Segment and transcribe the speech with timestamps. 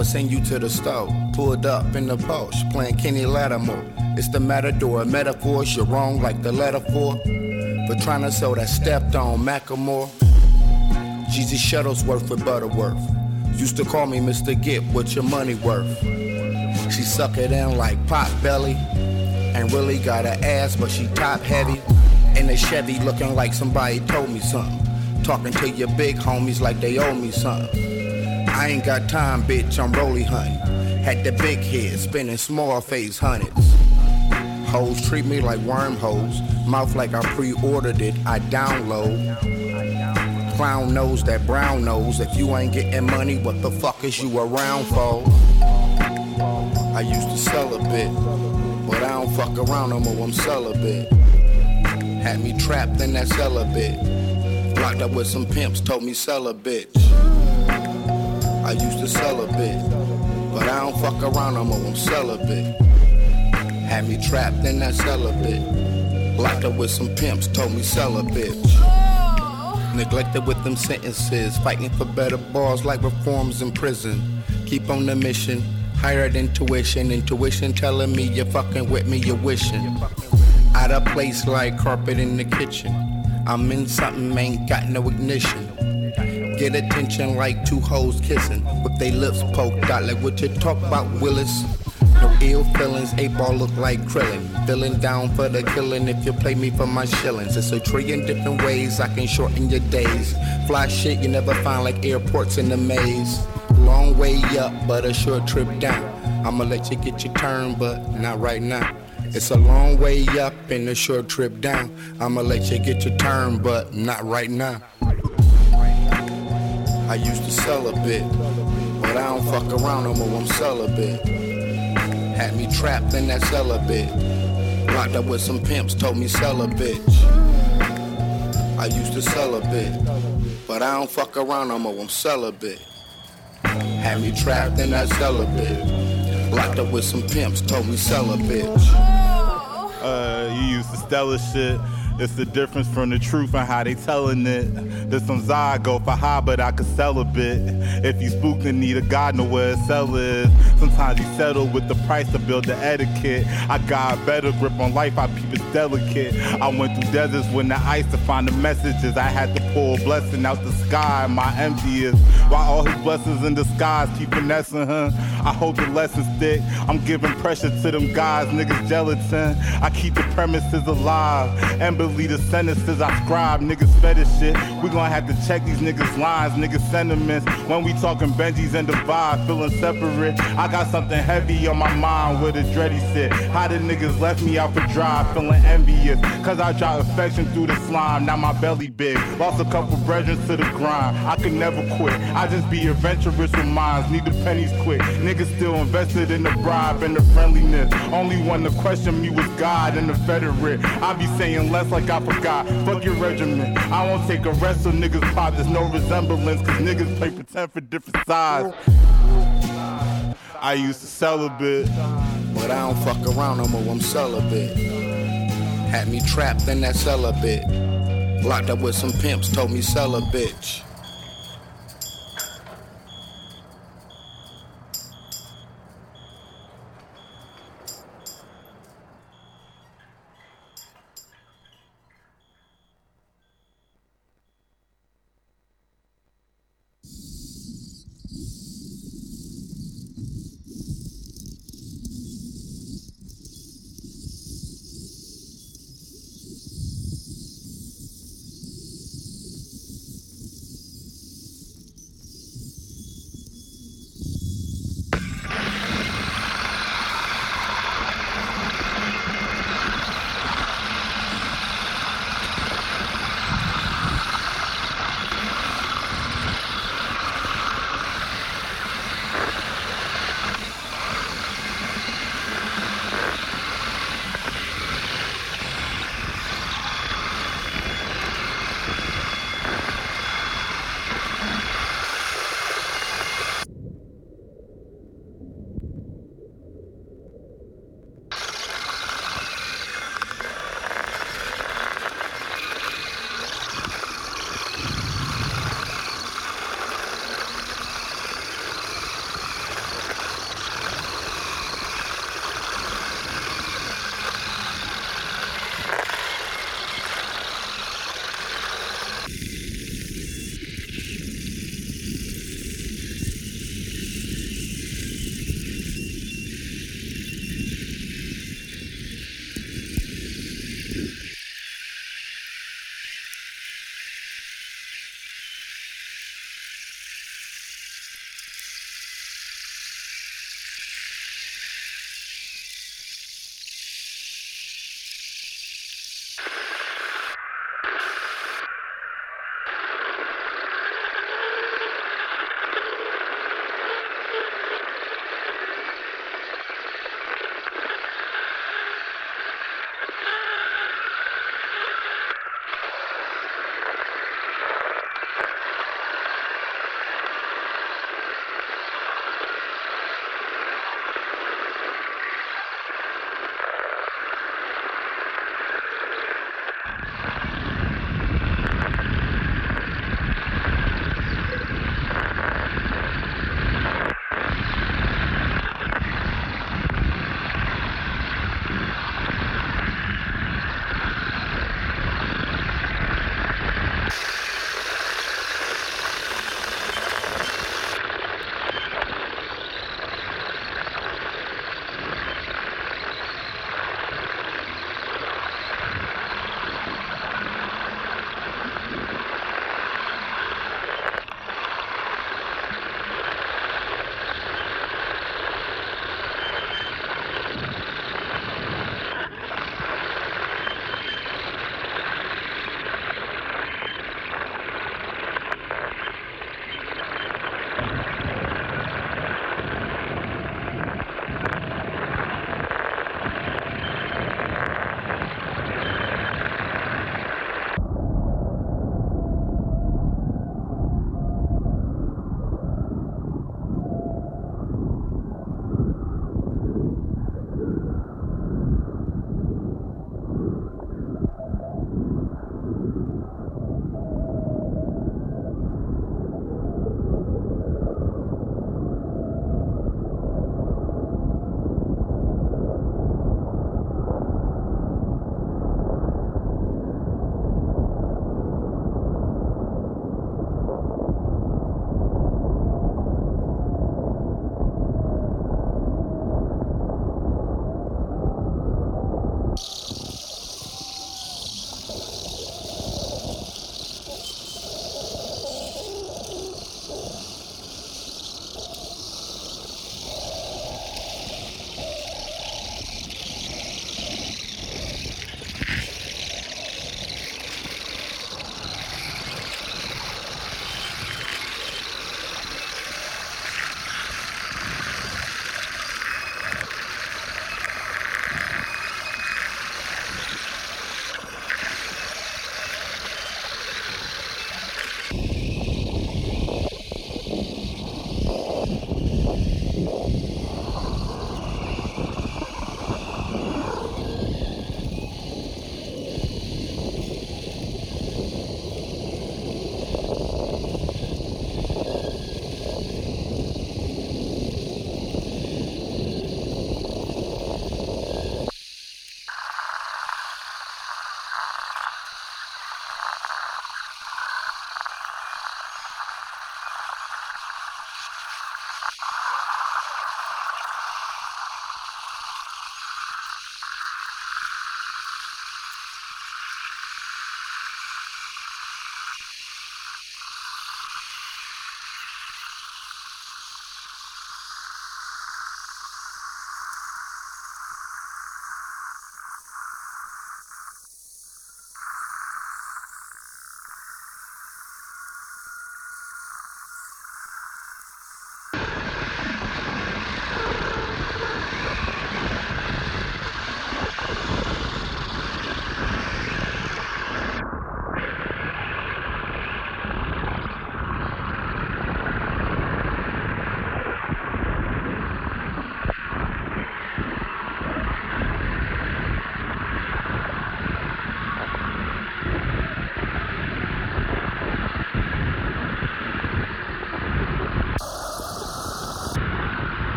[0.00, 1.14] would send you to the store.
[1.34, 3.84] Pulled up in the Porsche, playing Kenny Lattimore.
[4.16, 7.18] It's the matador, metaphors, you're wrong like the letter for.
[7.86, 10.08] For trying to sell that stepped on Macklemore.
[11.28, 12.98] Jeezy Shuttlesworth with Butterworth.
[13.60, 14.58] Used to call me Mr.
[14.58, 15.98] Get what your money worth.
[16.90, 18.76] She suck it in like pot belly.
[19.54, 21.78] And really got an ass, but she top heavy.
[22.40, 25.22] In a Chevy looking like somebody told me something.
[25.24, 27.89] Talking to your big homies like they owe me something.
[28.60, 30.58] I ain't got time, bitch, I'm rolly hunting.
[31.02, 33.72] Had the big head, spinning small face hundreds.
[34.68, 36.42] Hoes treat me like wormholes.
[36.66, 39.16] Mouth like I pre-ordered it, I download.
[40.56, 42.20] Clown knows that brown knows.
[42.20, 45.24] If you ain't getting money, what the fuck is you around for?
[46.94, 48.12] I used to sell a bit,
[48.86, 51.10] but I don't fuck around no more, I'm celibate.
[52.22, 53.30] Had me trapped in that
[53.72, 54.76] bit.
[54.76, 57.29] Locked up with some pimps, told me sell a bitch.
[58.70, 59.82] I used to sell a bit,
[60.52, 62.80] but I don't fuck around no more, I'm celibate.
[63.90, 64.94] Had me trapped in that
[65.42, 66.38] bit.
[66.38, 68.54] Locked up with some pimps, told me sell a.
[69.96, 74.40] Neglected with them sentences, fighting for better bars like reforms in prison.
[74.66, 75.62] Keep on the mission,
[75.96, 77.10] higher than tuition.
[77.10, 79.98] Intuition telling me you're fucking with me, you're wishing.
[80.76, 82.94] Out of place like carpet in the kitchen.
[83.48, 85.69] I'm in something, ain't got no ignition.
[86.60, 90.76] Get attention like two hoes kissing with they lips poked out like what you talk
[90.82, 91.64] about, Willis.
[92.20, 94.66] No ill feelings, eight ball look like Krillin.
[94.66, 97.56] Feeling down for the killing if you play me for my shillings.
[97.56, 100.34] It's a trillion different ways I can shorten your days.
[100.66, 103.40] Fly shit you never find like airports in the maze.
[103.78, 106.04] Long way up, but a short trip down.
[106.44, 108.94] I'ma let you get your turn, but not right now.
[109.32, 111.90] It's a long way up and a short trip down.
[112.20, 114.82] I'ma let you get your turn, but not right now.
[117.10, 118.22] I used to sell a bit,
[119.02, 121.26] but I don't fuck around no more, I'm celibate.
[122.36, 123.42] Had me trapped in that
[123.80, 124.08] bit.
[124.94, 127.14] Locked up with some pimps, told me sell a bitch.
[128.78, 129.92] I used to sell a bit,
[130.68, 132.80] but I don't fuck around no more, I'm celibate.
[133.64, 135.08] Had me trapped in that
[135.56, 136.52] bit.
[136.52, 138.86] Locked up with some pimps, told me sell a bitch.
[140.00, 141.80] Uh, you used to Stella shit.
[142.20, 144.68] It's the difference from the truth and how they telling it.
[145.08, 147.60] There's some Zygo for high, but I could sell a bit.
[148.04, 150.50] If you spooked and need a God, know where a sell is.
[150.78, 153.46] Sometimes you settle with the price to build the etiquette.
[153.70, 156.34] I got a better grip on life, I peep it delicate.
[156.60, 159.16] I went through deserts when the ice to find the messages.
[159.16, 162.14] I had to pull a blessing out the sky, my empty is.
[162.50, 165.14] While all his blessings in disguise keep finessing him.
[165.42, 166.60] I hope the lessons stick.
[166.86, 169.56] I'm giving pressure to them guys, niggas gelatin.
[169.82, 171.50] I keep the premises alive
[171.80, 173.60] and the sentences I scribe.
[173.60, 174.54] Niggas fetish shit.
[174.82, 177.46] We gonna have to check these niggas' lines, niggas' sentiments.
[177.68, 180.38] When we talking Benjis and the vibe, feeling separate.
[180.56, 183.32] I got something heavy on my mind where the dready sit.
[183.32, 186.20] How the niggas left me out for dry, feeling envious.
[186.44, 189.16] Cause I drop affection through the slime, now my belly big.
[189.38, 191.16] Lost a couple brethren to the grind.
[191.26, 192.14] I could never quit.
[192.34, 195.00] I just be adventurous with minds, need the pennies quick.
[195.00, 197.92] Niggas still invested in the bribe and the friendliness.
[198.12, 200.84] Only one to question me was God and the Federate.
[201.02, 202.66] I be saying less like I forgot.
[202.86, 203.76] Fuck your regiment.
[203.90, 205.54] I won't take a rest so niggas pop.
[205.54, 208.74] There's no resemblance, cause niggas play pretend for different sides.
[210.60, 211.06] I used to
[211.58, 211.86] bit.
[212.54, 214.76] But I don't fuck around no more, I'm celibate.
[215.90, 216.94] Had me trapped in that
[217.40, 217.64] bit.
[218.44, 220.82] Locked up with some pimps, told me sell a bitch.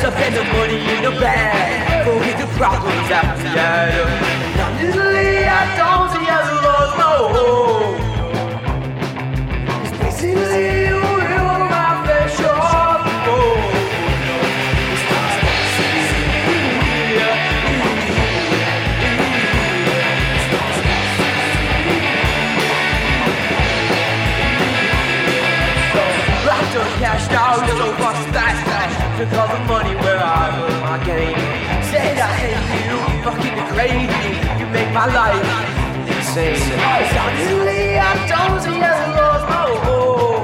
[0.00, 2.06] Hands up the money in the bag.
[2.06, 4.22] Forget the problems after that.
[4.22, 4.29] Now,
[29.28, 31.36] all the money where I put my game.
[31.92, 34.32] Said I hate you, fucking crazy.
[34.58, 35.44] You make my life
[36.08, 36.56] insane.
[36.56, 39.60] Suddenly I don't see as lost, oh.
[39.84, 40.39] Basically,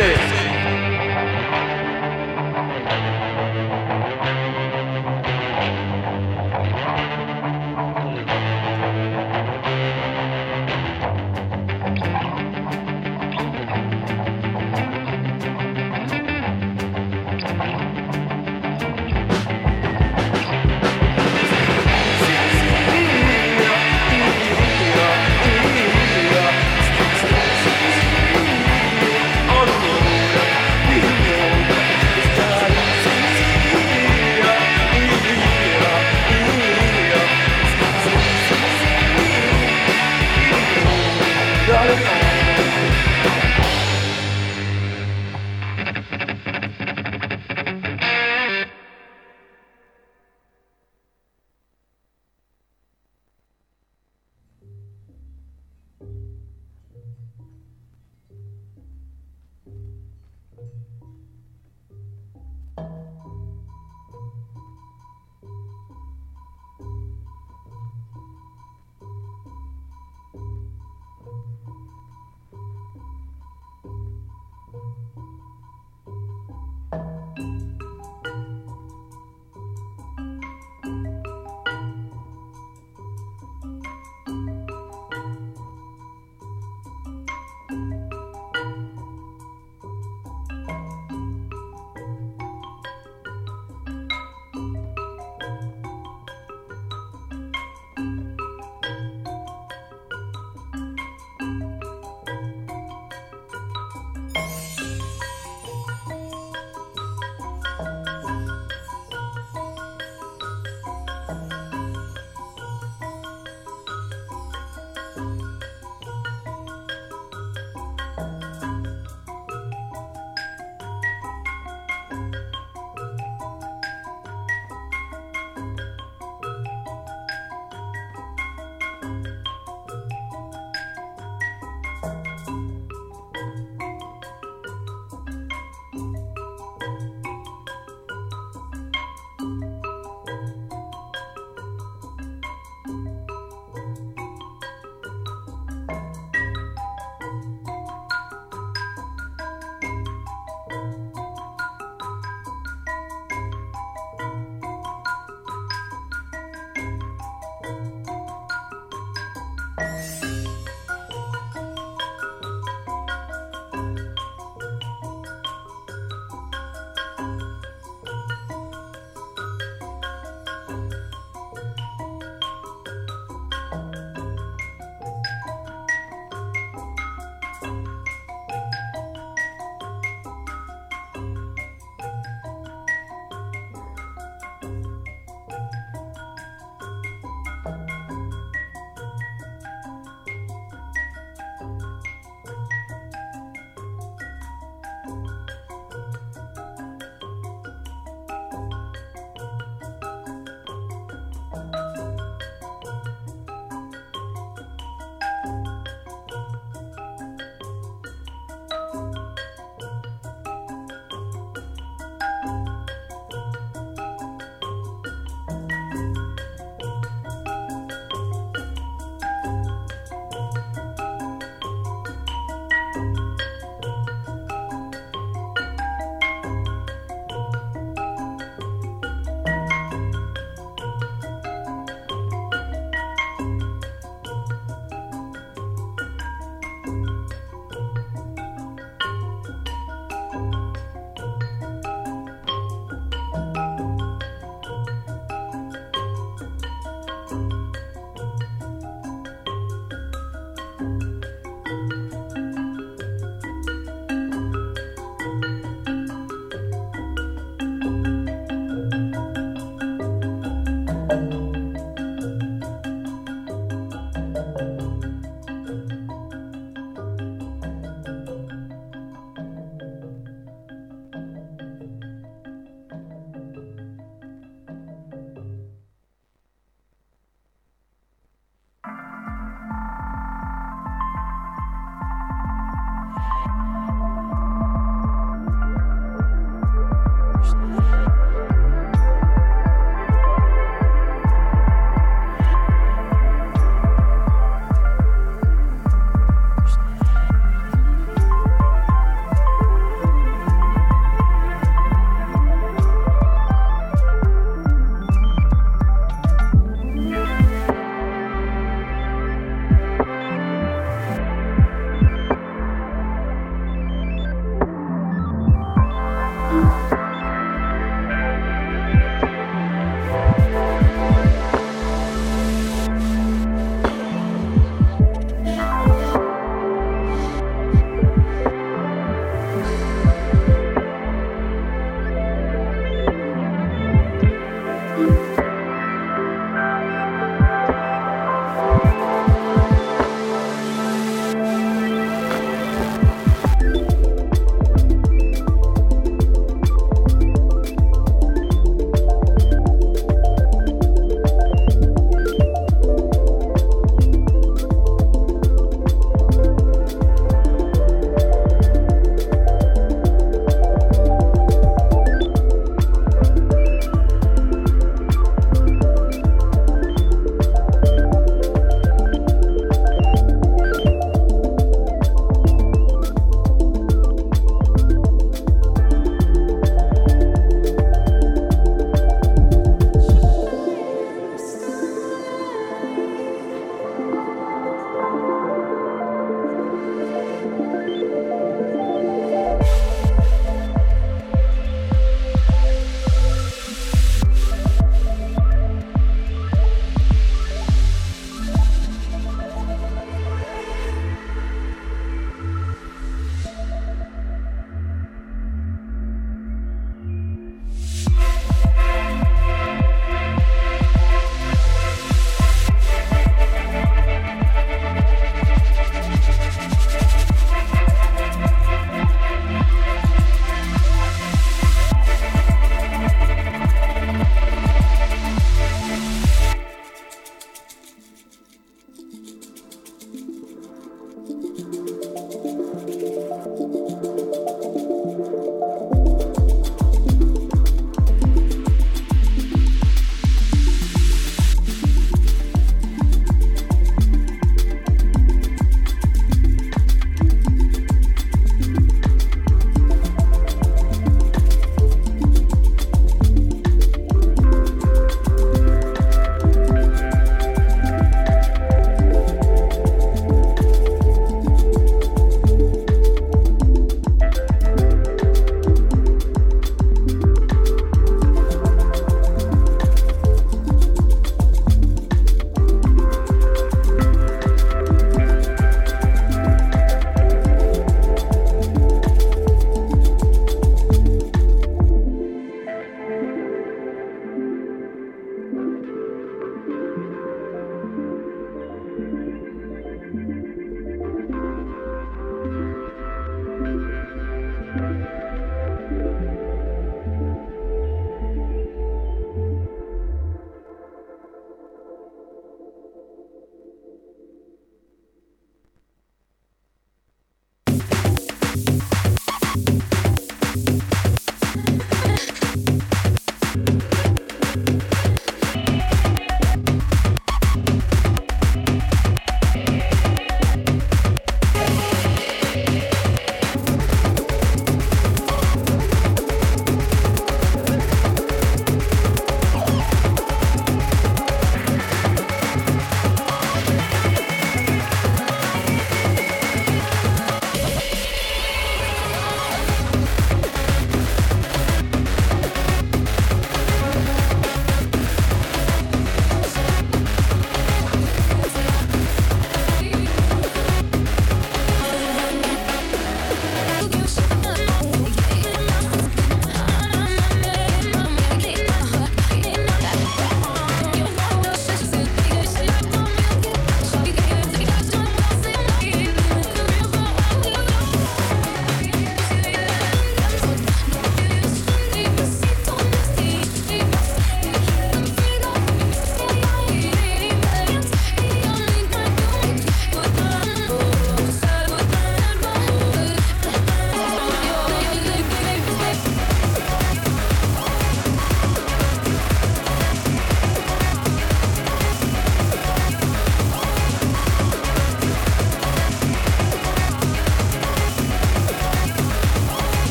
[0.00, 0.39] That's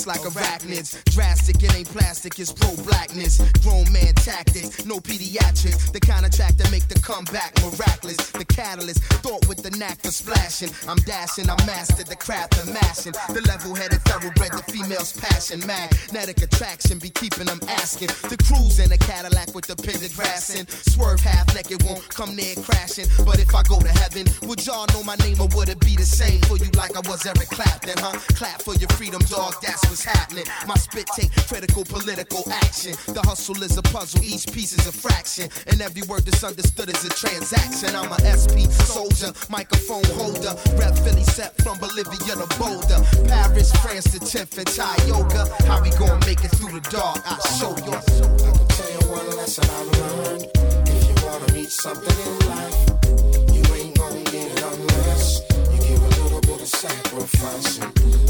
[0.00, 1.02] of like arachnids.
[1.12, 3.38] Drastic, it ain't plastic, it's pro blackness.
[3.62, 5.92] Grown man tactics, no pediatrics.
[5.92, 8.30] The kind of track that make the comeback miraculous.
[8.30, 10.70] The catalyst, thought the knack for splashing.
[10.88, 13.12] I'm dashing, I mastered the craft of mashing.
[13.34, 15.60] The level headed thoroughbred, the female's passion.
[15.66, 18.08] Magnetic attraction be keeping them asking.
[18.28, 22.34] The cruise in a Cadillac with the pendant grass and swerve half naked, won't come
[22.36, 23.06] near crashing.
[23.24, 25.96] But if I go to heaven, would y'all know my name or would it be
[25.96, 28.16] the same for you like I was Eric Clapton, huh?
[28.38, 30.44] Clap for your freedom, dog, that's what's happening.
[30.66, 32.94] My spit take critical political action.
[33.12, 35.48] The hustle is a puzzle, each piece is a fraction.
[35.66, 37.94] And every word that's understood is a transaction.
[37.94, 40.54] I'm a SP soldier, microphone holder.
[40.78, 43.00] Rep Philly set from Bolivia to Boulder.
[43.26, 45.50] Paris, France to 10th and Thai yoga.
[45.66, 47.18] How we gonna make it through the dark?
[47.26, 47.90] I'll show you.
[47.90, 50.46] I can tell you one lesson I learned.
[50.86, 52.78] If you wanna reach something in life,
[53.50, 55.42] you ain't gonna get it unless
[56.68, 57.78] you give a little bit of sacrifice.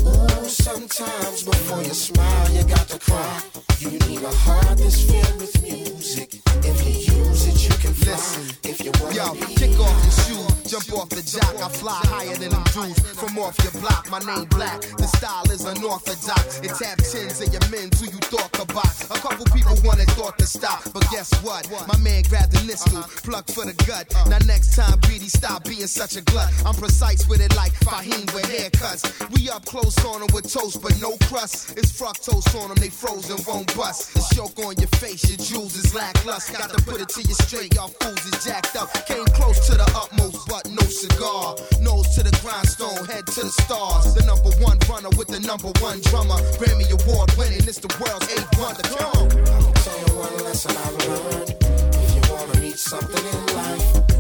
[0.07, 3.41] Ooh, sometimes before you smile, you got to cry.
[3.79, 6.41] You need a heart that's filled with music.
[6.65, 8.13] If you use it, you can fly.
[8.13, 8.59] Listen.
[8.65, 11.55] If you wanna Yo, be kick off your shoes, jump off the jock.
[11.63, 14.11] I fly higher than them dudes from off your block.
[14.11, 16.61] My name black, the style is unorthodox.
[16.61, 19.05] It tap chins of your men who you thought could box.
[19.11, 21.71] A couple people wanted thought to stop, but guess what?
[21.87, 24.11] My man grabbed the niskel, plucked for the gut.
[24.27, 26.53] Now next time, greedy, stop being such a glut.
[26.67, 29.03] I'm precise with it like Fahim with haircuts.
[29.35, 31.77] We up close on them with toast, but no crust.
[31.77, 34.15] It's fructose on them, they frozen, won't bust.
[34.15, 36.59] The choke on your face, your jewels is lackluster.
[36.59, 38.93] Got to put it to you straight, y'all fools is jacked up.
[39.07, 41.57] Came close to the utmost, but no cigar.
[41.81, 44.15] Nose to the grindstone, head to the stars.
[44.15, 46.39] The number one runner with the number one drummer.
[46.59, 48.83] Grammy Award winning, it's the world's eighth wonder.
[48.83, 49.27] Come on.
[49.31, 51.55] I can tell you one lesson I've learned.
[51.95, 54.18] If you wanna reach something in life,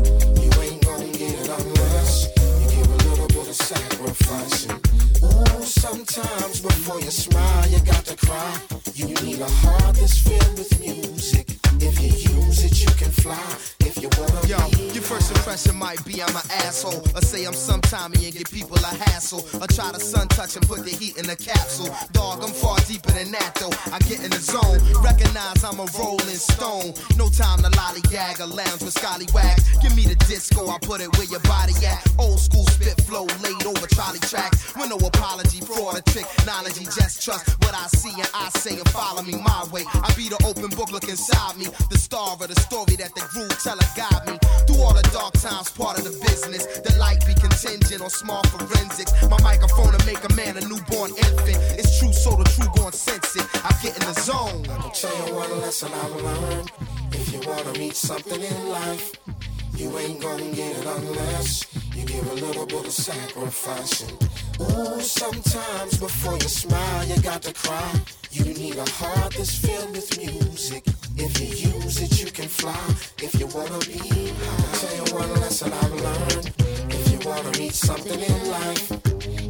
[3.49, 4.88] a
[5.21, 5.65] little bit of sacrifice.
[5.65, 8.61] Ooh, sometimes before you smile, you got to cry.
[8.95, 11.59] You need a heart that's filled with music.
[11.81, 13.39] If you use it, you can fly.
[13.81, 14.59] If you wanna Yo,
[14.93, 17.03] your first impression might be I'm an asshole.
[17.15, 19.47] Or say I'm sometimey and give people a hassle.
[19.61, 21.95] Or try to sun touch and put the heat in the capsule.
[22.13, 23.73] Dog, I'm far deeper than that though.
[23.93, 24.81] I get in the zone.
[25.03, 26.95] Recognize I'm a rolling stone.
[27.17, 29.63] No time to lollygag or lounge with scallywags.
[29.79, 32.03] Give me the disco, I put it where your body at.
[32.19, 34.75] Old school spit flow laid over trolley tracks.
[34.75, 36.27] With no apology, fraud or trick.
[36.47, 39.85] Knowledge, just trust what I see and I say and follow me my way.
[39.95, 41.67] I be the open book, look inside me.
[41.91, 44.39] The star of the story that the groove teller got me.
[44.67, 46.67] Through all the dark times, part of the business.
[46.85, 49.13] The light be contingent on small forensics.
[49.29, 51.59] My microphone to make a man a newborn infant.
[51.81, 53.47] It's true, so the true gon' sense it.
[53.65, 54.65] I get in the zone.
[54.71, 56.71] I'll tell you one lesson I've learned.
[57.13, 59.17] If you wanna reach something in life,
[59.75, 64.05] you ain't gonna get it unless you give a little bit of sacrifice.
[64.61, 67.93] Ooh, sometimes before you smile, you got to cry.
[68.33, 70.85] You need a heart that's filled with music.
[71.17, 72.75] If you use it, you can fly.
[73.23, 76.53] If you wanna be high, I'll tell you one lesson I've learned.
[76.91, 78.91] If you wanna reach something in life,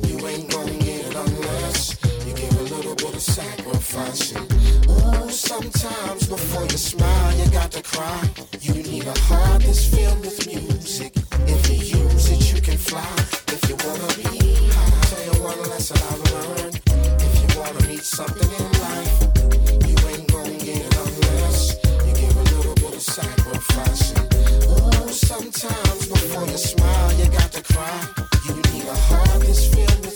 [0.06, 4.32] you ain't gonna get it unless give a little bit of sacrifice.
[4.36, 8.22] Ooh, sometimes before you smile, you got to cry.
[8.60, 11.12] You need a heart that's filled with music.
[11.46, 13.12] If you use it, you can fly.
[13.54, 16.80] If you wanna be high, I'll tell you one lesson I've learned.
[17.26, 19.14] If you wanna reach something in life,
[19.88, 21.74] you ain't gonna get it unless
[22.06, 24.04] you give a little bit of sacrifice.
[24.70, 27.98] Ooh, sometimes before you smile, you got to cry.
[28.46, 30.07] You need a heart that's filled with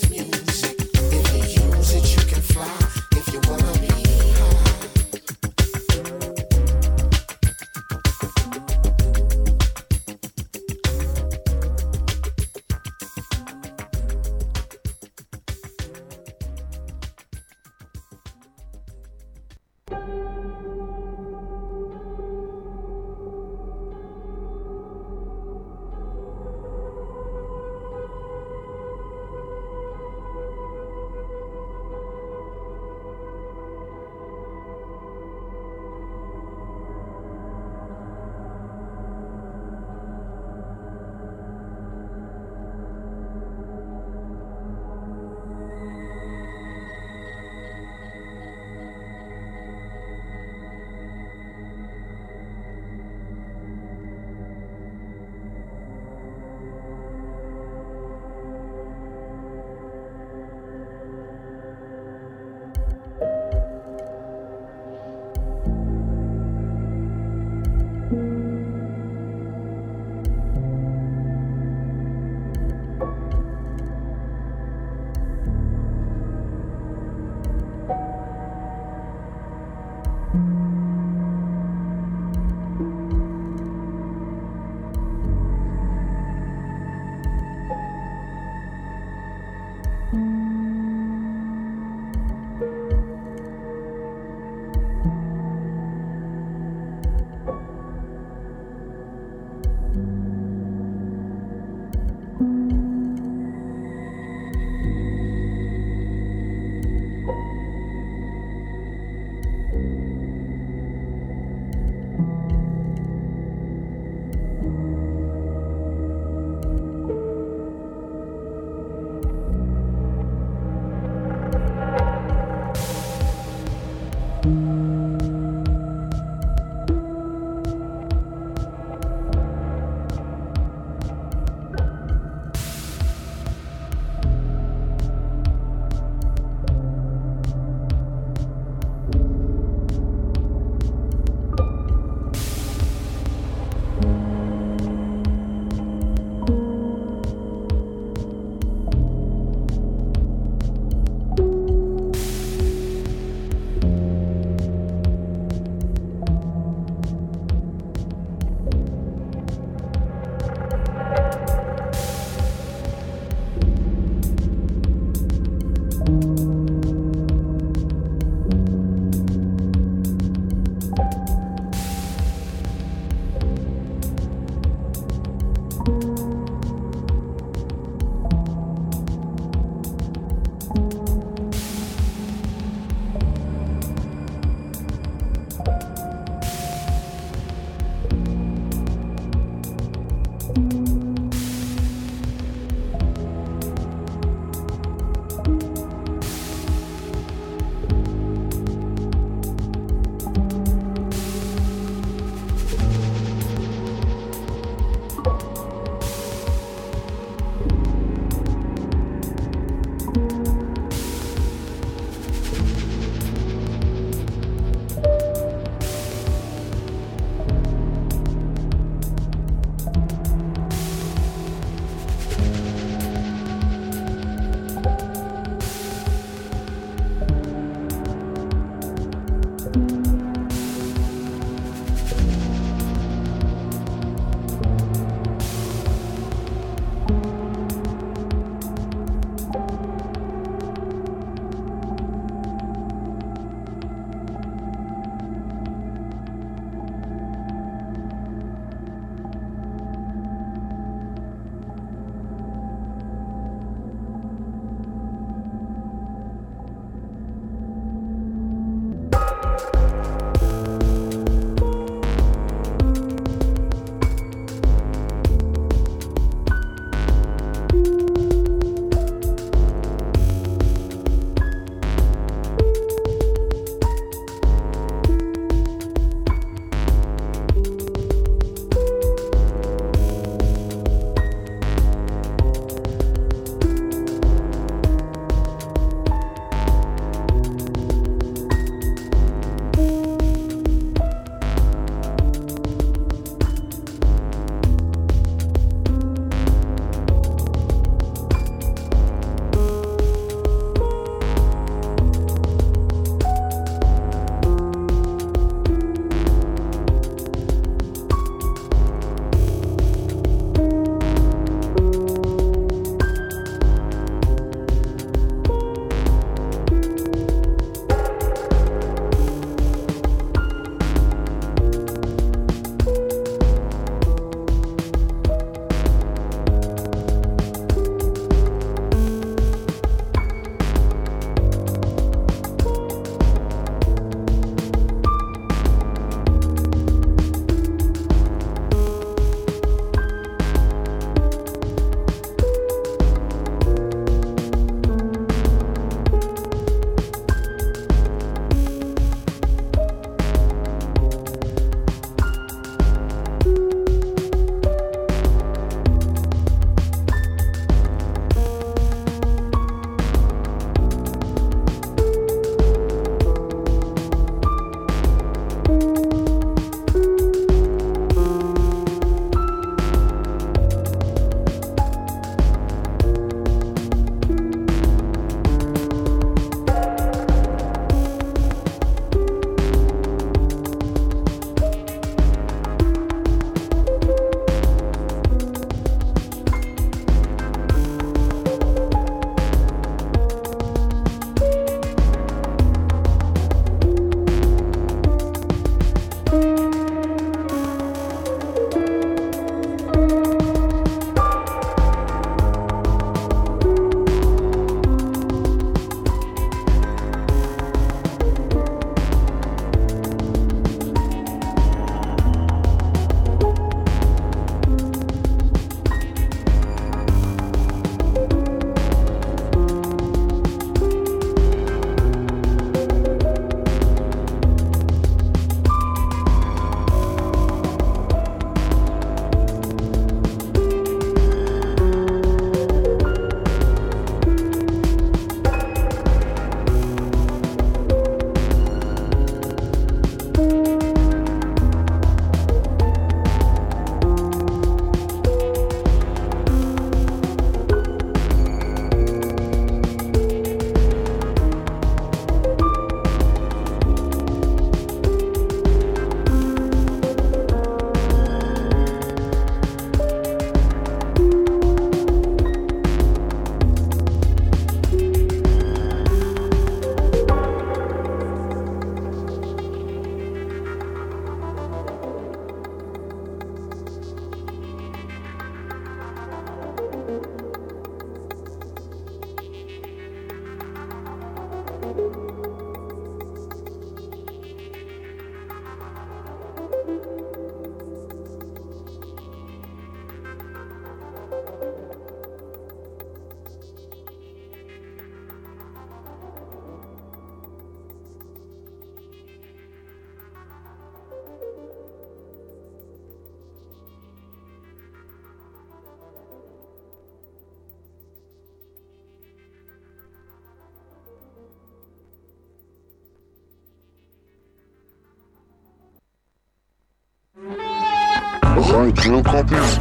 [519.12, 519.78] Radio Campus.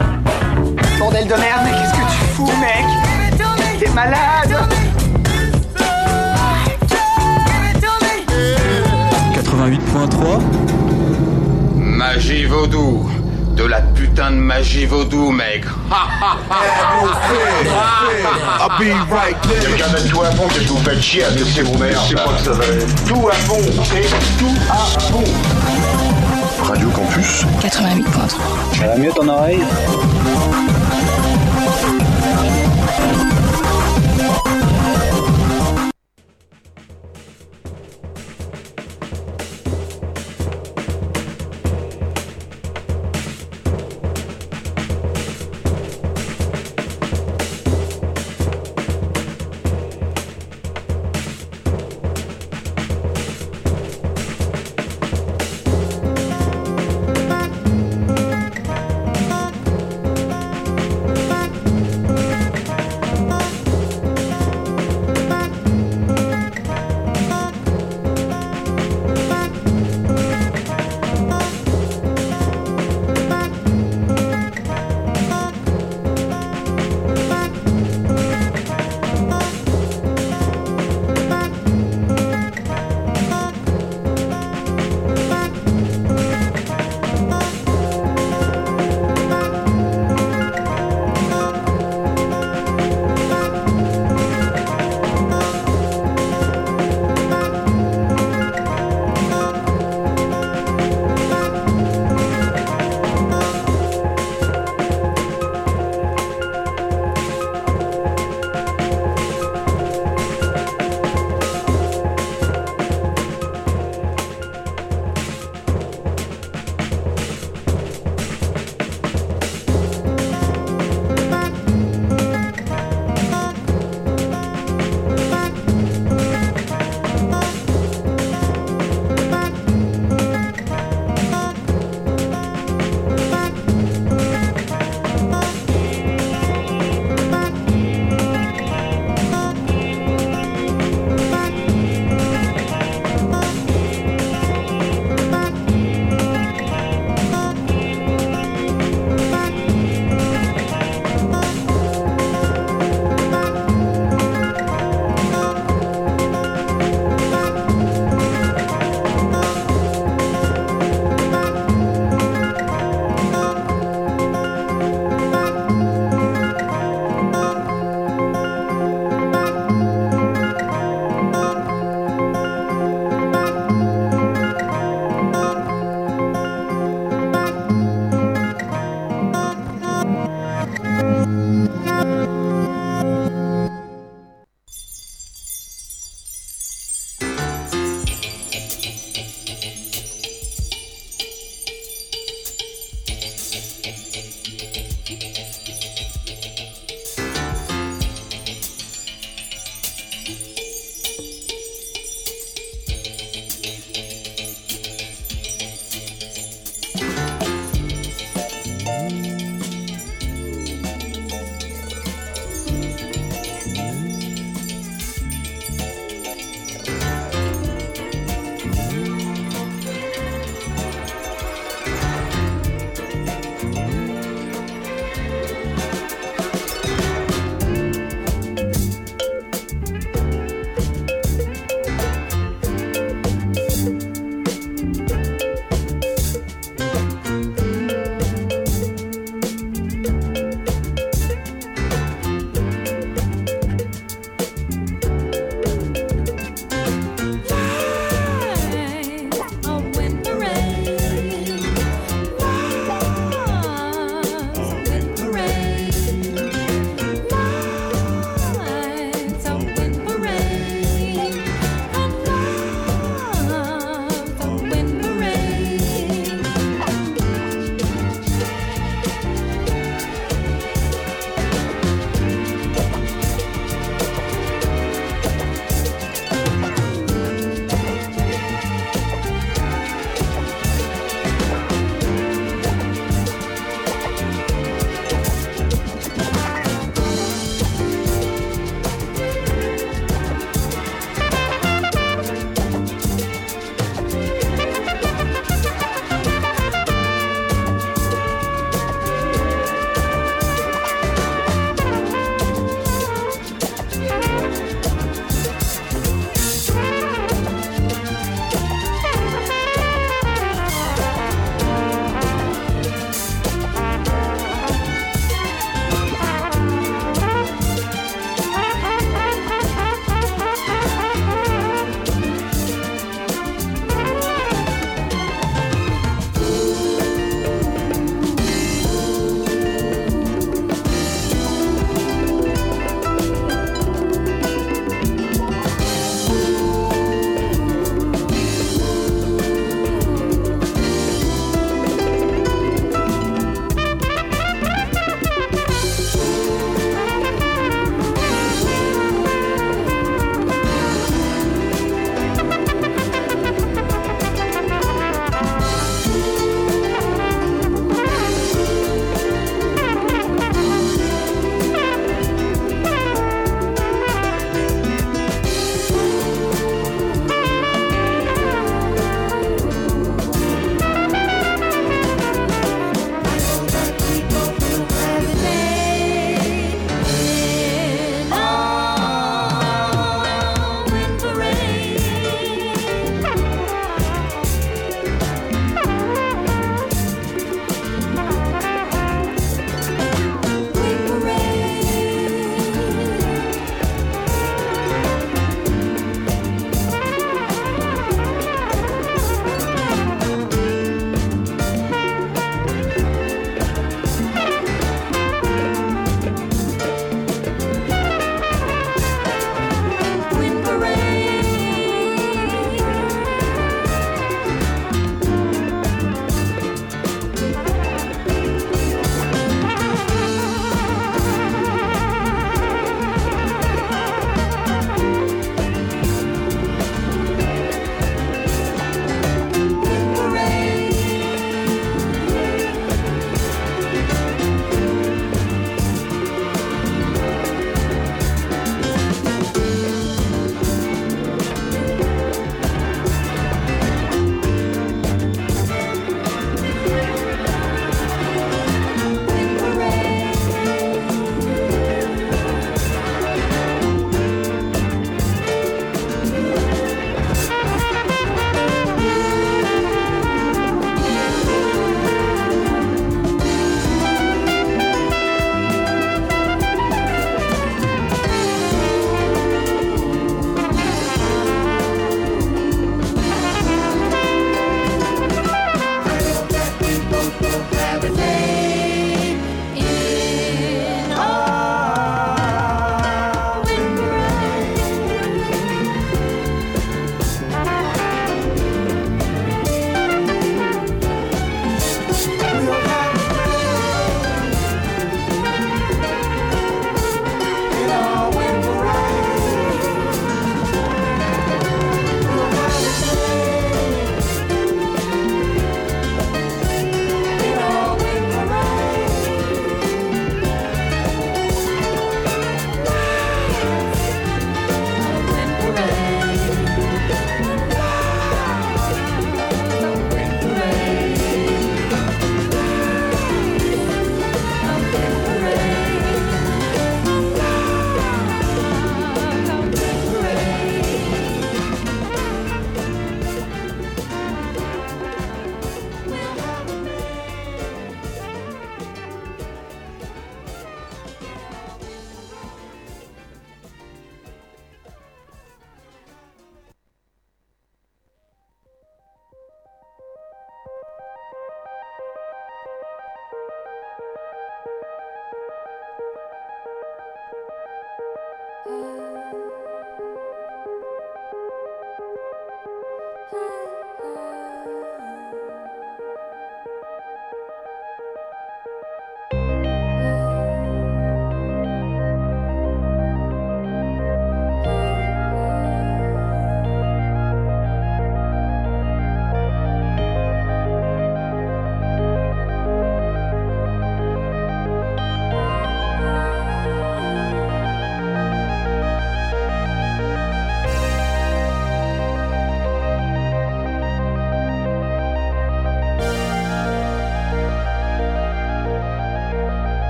[1.00, 2.86] Bordel de merde, mais qu'est-ce que tu fous, mec
[3.80, 4.58] T'es malade
[9.34, 10.42] 88.3
[11.78, 13.10] Magie vaudou.
[13.56, 15.66] De la putain de magie vaudou, mec.
[18.60, 19.62] I'll be right there.
[19.62, 22.10] Quelqu'un met tout à fond, qu'est-ce que vous faites chier à laisser vos mères Je
[22.10, 23.06] sais pas que ça va être.
[23.06, 23.62] Tout à fond,
[23.96, 24.08] et
[24.40, 25.24] tout à fond.
[26.72, 27.44] Radio Campus.
[27.60, 29.60] 88.3 Ça va mieux ton oreille?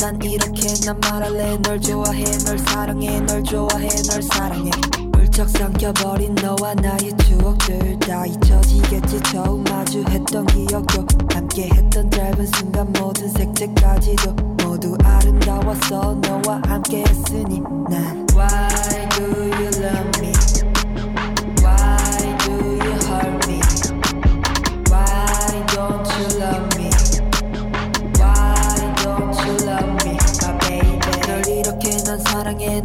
[0.00, 1.58] 난 이렇게 난 말할래.
[1.58, 4.70] 널 좋아해, 널 사랑해, 널 좋아해, 널 사랑해.
[5.14, 14.32] 훌쩍 삼켜버린 너와 나의 추억들 다 잊혀지겠지 처음 마주했던 기억도 함께했던 짧은 순간 모든 색채까지도
[14.64, 17.60] 모두 아름다웠어 너와 함께했으니
[17.90, 20.39] 난 Why do you love me?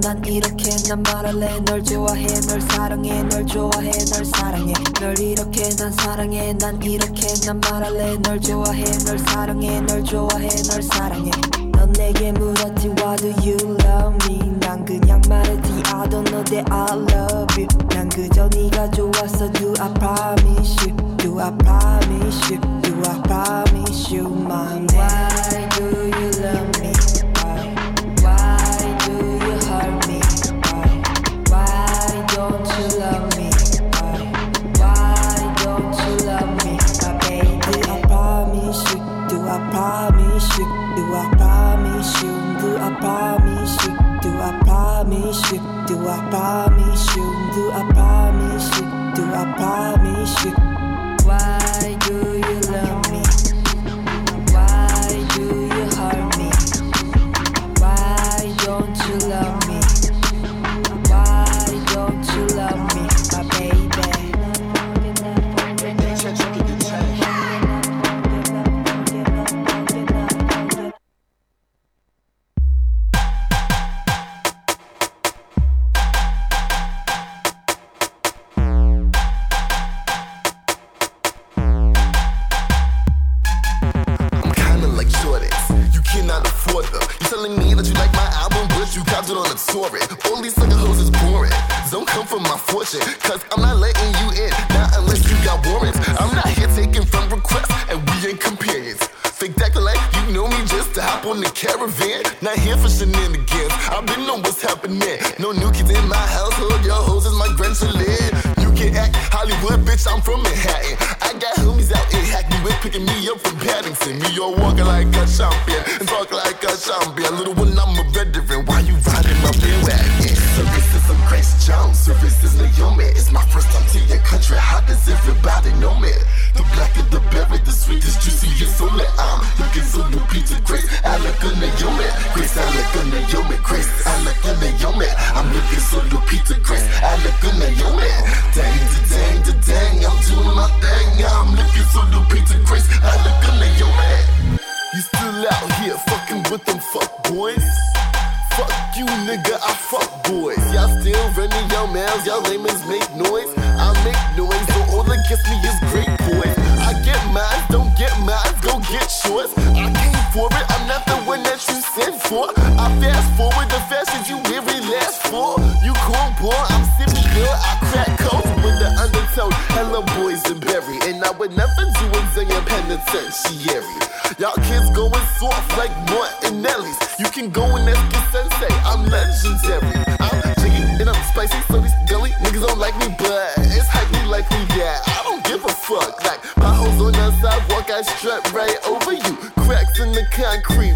[0.06, 1.61] 난 이렇게 난 말할래.
[1.65, 4.72] 널 좋아해, 널 사랑해, 널 좋아해, 널 사랑해.
[5.02, 8.15] 널 이렇게 난 사랑해, 난 이렇게 난 말할래.
[8.22, 11.32] 널 좋아해, 널 사랑해, 널 좋아해, 널 사랑해.
[11.72, 14.38] 넌 내게 물었지 Why do you love me?
[14.60, 17.68] 난 그냥 말했지 I don't know that I love you.
[17.90, 19.52] 난 그저 네가 좋았어.
[19.53, 20.95] Do I promise you?
[21.18, 22.61] Do I promise you?
[22.84, 25.32] Do I promise you, my man?
[25.49, 26.94] Why do you love me?
[40.95, 42.31] Do I promise you?
[42.61, 43.91] Do I promise you?
[44.22, 45.59] Do I promise you?
[45.88, 47.26] Do I promise you?
[47.53, 48.85] Do I promise you?
[49.13, 50.51] Do I promise you?
[51.27, 53.05] Why do you love me?
[114.45, 117.34] Me walking like a champion and talk like a champion.
[117.38, 118.65] Little one, I'm a veteran.
[118.65, 120.38] Why you riding my bandwagon?
[120.53, 121.97] Service is some Grace Jones.
[121.97, 123.05] Service is Naomi.
[123.17, 124.57] It's my first time to your country.
[124.57, 126.13] How does everybody know me?
[126.53, 129.05] The black of the berry, the sweetest, juiciest only.
[129.17, 130.85] I'm looking so new, Peter Grace.
[131.01, 132.05] I look Naomi.
[132.38, 133.57] Grace, I look Naomi.
[133.65, 135.09] Grace, I look Naomi.
[135.34, 136.85] I'm looking so new, Peter Grace.
[137.01, 138.13] I look a Naomi.
[138.53, 140.05] Dang, da, dang, da, dang.
[140.05, 141.26] I'm doing my thing.
[141.26, 142.85] I'm looking so new, Peter Grace.
[143.01, 144.34] I look a Naomi.
[144.95, 147.67] You still out here fucking with them fuck boys?
[148.55, 150.55] Fuck you, nigga, I fuck boys.
[150.72, 153.51] Y'all still running your mouths, y'all layman's make noise.
[153.76, 156.55] I make noise, so all against me is great boys.
[156.80, 159.51] I get mine, don't get mine, go get yours.
[159.76, 162.47] I came for it, I'm not the one that you sent for.
[162.55, 165.59] I fast forward the fashions you really last for.
[165.84, 168.05] You cornball, I'm Scipio, I crack
[169.45, 169.65] undertone.
[169.76, 173.84] Hello, boys and berry, and I would never do a penitentiary.
[174.39, 176.97] Y'all kids going soft like Martinelli's.
[177.19, 180.03] You can go and ask your sensei, I'm legendary.
[180.19, 184.27] I'm jiggy and I'm spicy, so these deli niggas don't like me, but it's highly
[184.27, 184.99] likely, yeah.
[185.05, 186.23] I don't give a fuck.
[186.23, 189.34] Like my potholes on the sidewalk, I strut right over you.
[189.65, 190.95] Cracks in the concrete,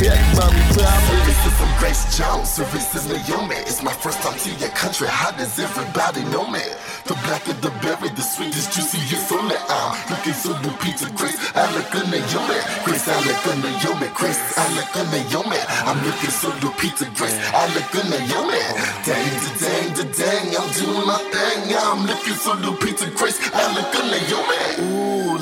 [0.00, 0.60] back, mommy.
[0.76, 1.16] Probably.
[1.26, 3.56] This is some Grace Jones, service is Naomi.
[3.66, 5.08] It's my first time to your country.
[5.08, 6.62] How does everybody know me?
[7.04, 9.56] The black of the berry, the sweetest, juiciest only.
[9.56, 11.36] I'm looking so new, Peter Grace.
[11.54, 12.58] I look a Naomi.
[12.84, 14.08] Grace, I look a Naomi.
[14.14, 15.60] Grace, I look a Naomi.
[15.88, 17.36] I'm looking so new, Peter Grace.
[17.52, 18.62] I look a Naomi.
[19.06, 20.46] Dang, da, dang, da, dang.
[20.56, 21.74] I'm doing my thing.
[21.76, 23.38] I'm looking so new, Peter Grace.
[23.52, 24.60] I look a Naomi.
[24.82, 24.85] Ooh,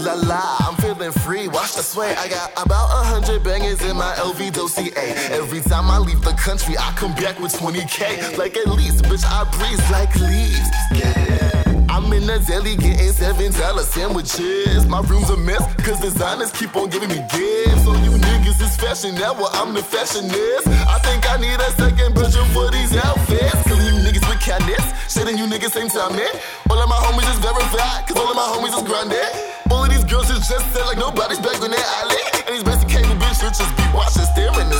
[0.04, 1.48] la la, I'm feeling free.
[1.48, 2.14] Watch the sway.
[2.16, 4.92] I got about a hundred bangers in my LV dossier.
[5.32, 8.36] Every time I leave the country, I come back with 20k.
[8.36, 10.68] Like at least, bitch, I breeze like leaves.
[10.92, 11.64] Yeah.
[11.88, 14.84] I'm in the deli getting seven dollar sandwiches.
[14.86, 17.84] My room's a mess, cause designers keep on giving me gifts.
[17.84, 20.68] So you niggas is fashion now, well, I'm the fashionist.
[20.68, 23.62] I think I need a second bedroom for these outfits.
[23.64, 24.84] Cause you niggas with Candice.
[25.08, 26.34] Shitting you niggas same time, man.
[26.68, 29.63] All of my homies is verified, cause all of my homies is grinded.
[30.48, 32.20] Just said like nobody's back on their alley.
[32.46, 34.73] And these basic cable bitches just be watching, staring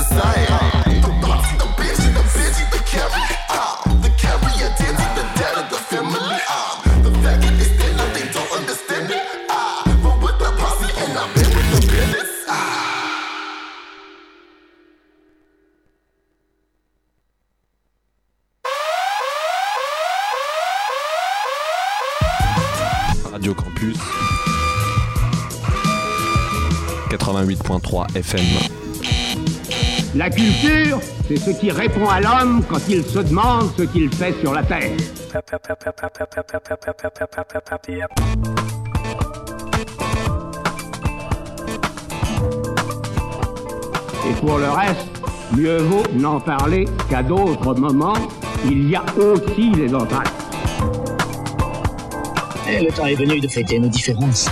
[27.44, 28.40] 88.3 FM.
[30.14, 34.34] La culture, c'est ce qui répond à l'homme quand il se demande ce qu'il fait
[34.40, 34.90] sur la terre.
[44.26, 45.06] Et pour le reste,
[45.56, 48.14] mieux vaut n'en parler qu'à d'autres moments.
[48.66, 50.26] Il y a aussi les entrailles.
[52.66, 54.48] Et le temps est venu de fêter nos différences.